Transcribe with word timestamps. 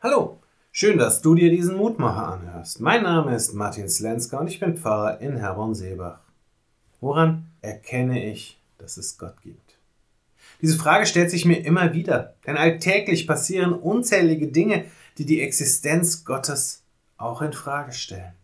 Hallo, 0.00 0.38
schön, 0.70 0.96
dass 0.96 1.22
du 1.22 1.34
dir 1.34 1.50
diesen 1.50 1.76
Mutmacher 1.76 2.28
anhörst. 2.28 2.78
Mein 2.80 3.02
Name 3.02 3.34
ist 3.34 3.52
Martin 3.52 3.88
Slenska 3.88 4.38
und 4.38 4.46
ich 4.46 4.60
bin 4.60 4.76
Pfarrer 4.76 5.20
in 5.20 5.36
Herborn-Seebach. 5.36 6.20
Woran 7.00 7.50
erkenne 7.62 8.24
ich, 8.30 8.60
dass 8.78 8.96
es 8.96 9.18
Gott 9.18 9.42
gibt? 9.42 9.76
Diese 10.62 10.78
Frage 10.78 11.04
stellt 11.04 11.32
sich 11.32 11.44
mir 11.44 11.64
immer 11.64 11.94
wieder, 11.94 12.36
denn 12.46 12.56
alltäglich 12.56 13.26
passieren 13.26 13.72
unzählige 13.72 14.46
Dinge, 14.46 14.84
die 15.18 15.26
die 15.26 15.42
Existenz 15.42 16.24
Gottes 16.24 16.84
auch 17.16 17.42
in 17.42 17.52
Frage 17.52 17.90
stellen. 17.90 18.34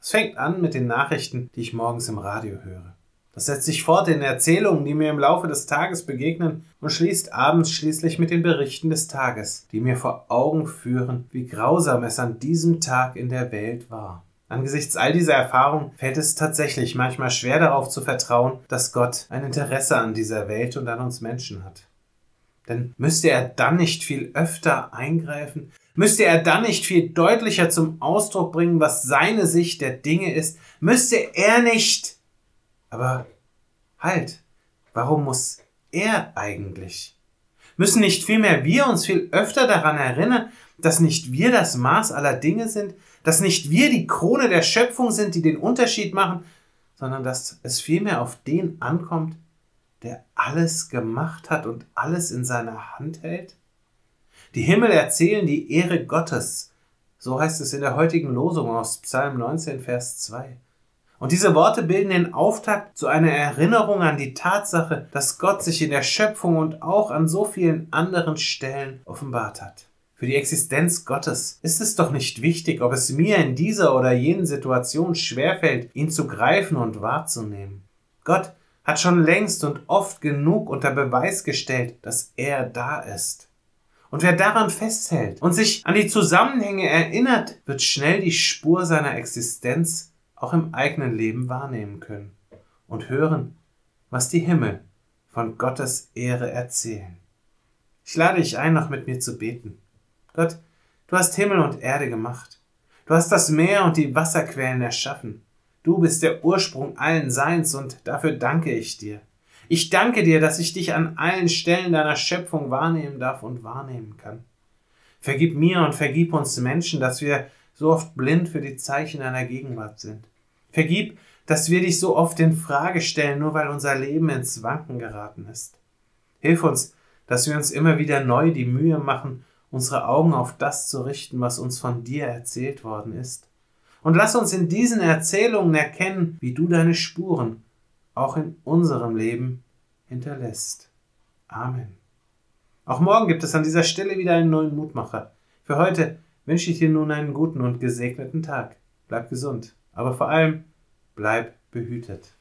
Es 0.00 0.12
fängt 0.12 0.38
an 0.38 0.60
mit 0.60 0.74
den 0.74 0.86
Nachrichten, 0.86 1.50
die 1.56 1.62
ich 1.62 1.72
morgens 1.72 2.08
im 2.08 2.18
Radio 2.18 2.62
höre. 2.62 2.94
Das 3.34 3.46
setzt 3.46 3.64
sich 3.64 3.82
fort 3.82 4.06
in 4.08 4.22
Erzählungen, 4.22 4.84
die 4.84 4.94
mir 4.94 5.10
im 5.10 5.18
Laufe 5.18 5.48
des 5.48 5.66
Tages 5.66 6.06
begegnen 6.06 6.64
und 6.80 6.90
schließt 6.90 7.32
abends 7.32 7.70
schließlich 7.72 8.18
mit 8.20 8.30
den 8.30 8.42
Berichten 8.42 8.90
des 8.90 9.08
Tages, 9.08 9.66
die 9.72 9.80
mir 9.80 9.96
vor 9.96 10.26
Augen 10.28 10.66
führen, 10.66 11.26
wie 11.32 11.46
grausam 11.46 12.04
es 12.04 12.20
an 12.20 12.38
diesem 12.38 12.80
Tag 12.80 13.16
in 13.16 13.28
der 13.28 13.50
Welt 13.50 13.90
war. 13.90 14.24
Angesichts 14.48 14.96
all 14.96 15.12
dieser 15.12 15.34
Erfahrungen 15.34 15.90
fällt 15.96 16.16
es 16.16 16.36
tatsächlich 16.36 16.94
manchmal 16.94 17.30
schwer 17.30 17.58
darauf 17.58 17.88
zu 17.88 18.02
vertrauen, 18.02 18.60
dass 18.68 18.92
Gott 18.92 19.26
ein 19.30 19.44
Interesse 19.44 19.96
an 19.96 20.14
dieser 20.14 20.46
Welt 20.46 20.76
und 20.76 20.86
an 20.86 21.00
uns 21.00 21.20
Menschen 21.20 21.64
hat. 21.64 21.88
Denn 22.68 22.94
müsste 22.96 23.30
er 23.30 23.48
dann 23.48 23.76
nicht 23.76 24.04
viel 24.04 24.30
öfter 24.34 24.94
eingreifen? 24.94 25.72
Müsste 25.96 26.24
er 26.24 26.42
dann 26.42 26.62
nicht 26.62 26.86
viel 26.86 27.10
deutlicher 27.10 27.68
zum 27.68 28.00
Ausdruck 28.00 28.52
bringen, 28.52 28.80
was 28.80 29.02
seine 29.02 29.46
Sicht 29.46 29.80
der 29.80 29.92
Dinge 29.92 30.34
ist? 30.34 30.58
Müsste 30.80 31.16
er 31.34 31.62
nicht 31.62 32.16
aber 32.94 33.26
halt, 33.98 34.42
warum 34.92 35.24
muss 35.24 35.58
er 35.90 36.36
eigentlich? 36.36 37.18
Müssen 37.76 38.00
nicht 38.00 38.24
vielmehr 38.24 38.64
wir 38.64 38.86
uns 38.86 39.04
viel 39.04 39.28
öfter 39.32 39.66
daran 39.66 39.98
erinnern, 39.98 40.50
dass 40.78 41.00
nicht 41.00 41.32
wir 41.32 41.50
das 41.50 41.76
Maß 41.76 42.12
aller 42.12 42.34
Dinge 42.34 42.68
sind, 42.68 42.94
dass 43.24 43.40
nicht 43.40 43.68
wir 43.68 43.90
die 43.90 44.06
Krone 44.06 44.48
der 44.48 44.62
Schöpfung 44.62 45.10
sind, 45.10 45.34
die 45.34 45.42
den 45.42 45.56
Unterschied 45.56 46.14
machen, 46.14 46.44
sondern 46.94 47.24
dass 47.24 47.58
es 47.64 47.80
vielmehr 47.80 48.22
auf 48.22 48.40
den 48.44 48.80
ankommt, 48.80 49.36
der 50.02 50.24
alles 50.36 50.88
gemacht 50.88 51.50
hat 51.50 51.66
und 51.66 51.86
alles 51.94 52.30
in 52.30 52.44
seiner 52.44 52.96
Hand 52.98 53.22
hält? 53.22 53.56
Die 54.54 54.62
Himmel 54.62 54.92
erzählen 54.92 55.46
die 55.46 55.72
Ehre 55.72 56.06
Gottes, 56.06 56.72
so 57.18 57.40
heißt 57.40 57.60
es 57.60 57.72
in 57.72 57.80
der 57.80 57.96
heutigen 57.96 58.32
Losung 58.32 58.70
aus 58.70 58.98
Psalm 58.98 59.38
19, 59.38 59.80
Vers 59.80 60.18
2. 60.18 60.58
Und 61.24 61.32
diese 61.32 61.54
Worte 61.54 61.82
bilden 61.82 62.10
den 62.10 62.34
Auftakt 62.34 62.98
zu 62.98 63.06
einer 63.06 63.30
Erinnerung 63.30 64.02
an 64.02 64.18
die 64.18 64.34
Tatsache, 64.34 65.08
dass 65.10 65.38
Gott 65.38 65.64
sich 65.64 65.80
in 65.80 65.88
der 65.88 66.02
Schöpfung 66.02 66.58
und 66.58 66.82
auch 66.82 67.10
an 67.10 67.28
so 67.28 67.46
vielen 67.46 67.88
anderen 67.92 68.36
Stellen 68.36 69.00
offenbart 69.06 69.62
hat. 69.62 69.86
Für 70.12 70.26
die 70.26 70.36
Existenz 70.36 71.06
Gottes 71.06 71.60
ist 71.62 71.80
es 71.80 71.96
doch 71.96 72.10
nicht 72.10 72.42
wichtig, 72.42 72.82
ob 72.82 72.92
es 72.92 73.10
mir 73.10 73.38
in 73.38 73.56
dieser 73.56 73.96
oder 73.96 74.12
jenen 74.12 74.44
Situation 74.44 75.14
schwerfällt, 75.14 75.88
ihn 75.94 76.10
zu 76.10 76.26
greifen 76.26 76.76
und 76.76 77.00
wahrzunehmen. 77.00 77.84
Gott 78.24 78.52
hat 78.84 79.00
schon 79.00 79.24
längst 79.24 79.64
und 79.64 79.80
oft 79.86 80.20
genug 80.20 80.68
unter 80.68 80.90
Beweis 80.90 81.42
gestellt, 81.42 81.94
dass 82.02 82.34
er 82.36 82.66
da 82.66 83.00
ist. 83.00 83.48
Und 84.10 84.22
wer 84.22 84.34
daran 84.34 84.68
festhält 84.68 85.40
und 85.40 85.54
sich 85.54 85.86
an 85.86 85.94
die 85.94 86.06
Zusammenhänge 86.06 86.86
erinnert, 86.86 87.62
wird 87.64 87.80
schnell 87.80 88.20
die 88.20 88.30
Spur 88.30 88.84
seiner 88.84 89.16
Existenz 89.16 90.10
auch 90.44 90.52
im 90.52 90.74
eigenen 90.74 91.16
Leben 91.16 91.48
wahrnehmen 91.48 92.00
können 92.00 92.32
und 92.86 93.08
hören, 93.08 93.56
was 94.10 94.28
die 94.28 94.40
Himmel 94.40 94.80
von 95.30 95.56
Gottes 95.56 96.10
Ehre 96.14 96.50
erzählen. 96.50 97.16
Ich 98.04 98.14
lade 98.14 98.42
dich 98.42 98.58
ein, 98.58 98.74
noch 98.74 98.90
mit 98.90 99.06
mir 99.06 99.18
zu 99.20 99.38
beten. 99.38 99.78
Gott, 100.34 100.58
du 101.06 101.16
hast 101.16 101.34
Himmel 101.34 101.60
und 101.60 101.80
Erde 101.80 102.10
gemacht. 102.10 102.58
Du 103.06 103.14
hast 103.14 103.32
das 103.32 103.48
Meer 103.48 103.84
und 103.84 103.96
die 103.96 104.14
Wasserquellen 104.14 104.82
erschaffen. 104.82 105.42
Du 105.82 105.98
bist 105.98 106.22
der 106.22 106.44
Ursprung 106.44 106.98
allen 106.98 107.30
Seins 107.30 107.74
und 107.74 107.96
dafür 108.04 108.32
danke 108.32 108.70
ich 108.70 108.98
dir. 108.98 109.20
Ich 109.68 109.88
danke 109.88 110.24
dir, 110.24 110.40
dass 110.40 110.58
ich 110.58 110.74
dich 110.74 110.92
an 110.92 111.16
allen 111.16 111.48
Stellen 111.48 111.92
deiner 111.92 112.16
Schöpfung 112.16 112.70
wahrnehmen 112.70 113.18
darf 113.18 113.42
und 113.42 113.62
wahrnehmen 113.62 114.18
kann. 114.18 114.44
Vergib 115.20 115.56
mir 115.56 115.80
und 115.80 115.94
vergib 115.94 116.34
uns 116.34 116.58
Menschen, 116.58 117.00
dass 117.00 117.22
wir 117.22 117.46
so 117.74 117.90
oft 117.90 118.14
blind 118.14 118.50
für 118.50 118.60
die 118.60 118.76
Zeichen 118.76 119.20
deiner 119.20 119.46
Gegenwart 119.46 120.00
sind. 120.00 120.26
Vergib, 120.74 121.18
dass 121.46 121.70
wir 121.70 121.80
dich 121.80 122.00
so 122.00 122.16
oft 122.16 122.40
in 122.40 122.52
Frage 122.52 123.00
stellen, 123.00 123.38
nur 123.38 123.54
weil 123.54 123.68
unser 123.68 123.94
Leben 123.94 124.28
ins 124.28 124.64
Wanken 124.64 124.98
geraten 124.98 125.46
ist. 125.46 125.78
Hilf 126.40 126.64
uns, 126.64 126.96
dass 127.28 127.46
wir 127.48 127.56
uns 127.56 127.70
immer 127.70 127.98
wieder 127.98 128.24
neu 128.24 128.50
die 128.50 128.66
Mühe 128.66 128.98
machen, 128.98 129.44
unsere 129.70 130.08
Augen 130.08 130.34
auf 130.34 130.58
das 130.58 130.88
zu 130.88 131.02
richten, 131.02 131.38
was 131.40 131.60
uns 131.60 131.78
von 131.78 132.02
dir 132.02 132.26
erzählt 132.26 132.82
worden 132.82 133.12
ist. 133.12 133.46
Und 134.02 134.14
lass 134.16 134.34
uns 134.34 134.52
in 134.52 134.68
diesen 134.68 135.00
Erzählungen 135.00 135.76
erkennen, 135.76 136.38
wie 136.40 136.54
du 136.54 136.66
deine 136.66 136.94
Spuren 136.94 137.62
auch 138.16 138.36
in 138.36 138.56
unserem 138.64 139.14
Leben 139.14 139.62
hinterlässt. 140.08 140.90
Amen. 141.46 141.96
Auch 142.84 142.98
morgen 142.98 143.28
gibt 143.28 143.44
es 143.44 143.54
an 143.54 143.62
dieser 143.62 143.84
Stelle 143.84 144.18
wieder 144.18 144.32
einen 144.32 144.50
neuen 144.50 144.74
Mutmacher. 144.74 145.30
Für 145.62 145.78
heute 145.78 146.18
wünsche 146.46 146.72
ich 146.72 146.80
dir 146.80 146.90
nun 146.90 147.12
einen 147.12 147.32
guten 147.32 147.60
und 147.60 147.78
gesegneten 147.78 148.42
Tag. 148.42 148.74
Bleib 149.06 149.30
gesund 149.30 149.76
aber 149.94 150.14
vor 150.14 150.28
allem 150.28 150.64
bleib 151.14 151.54
behütet. 151.70 152.34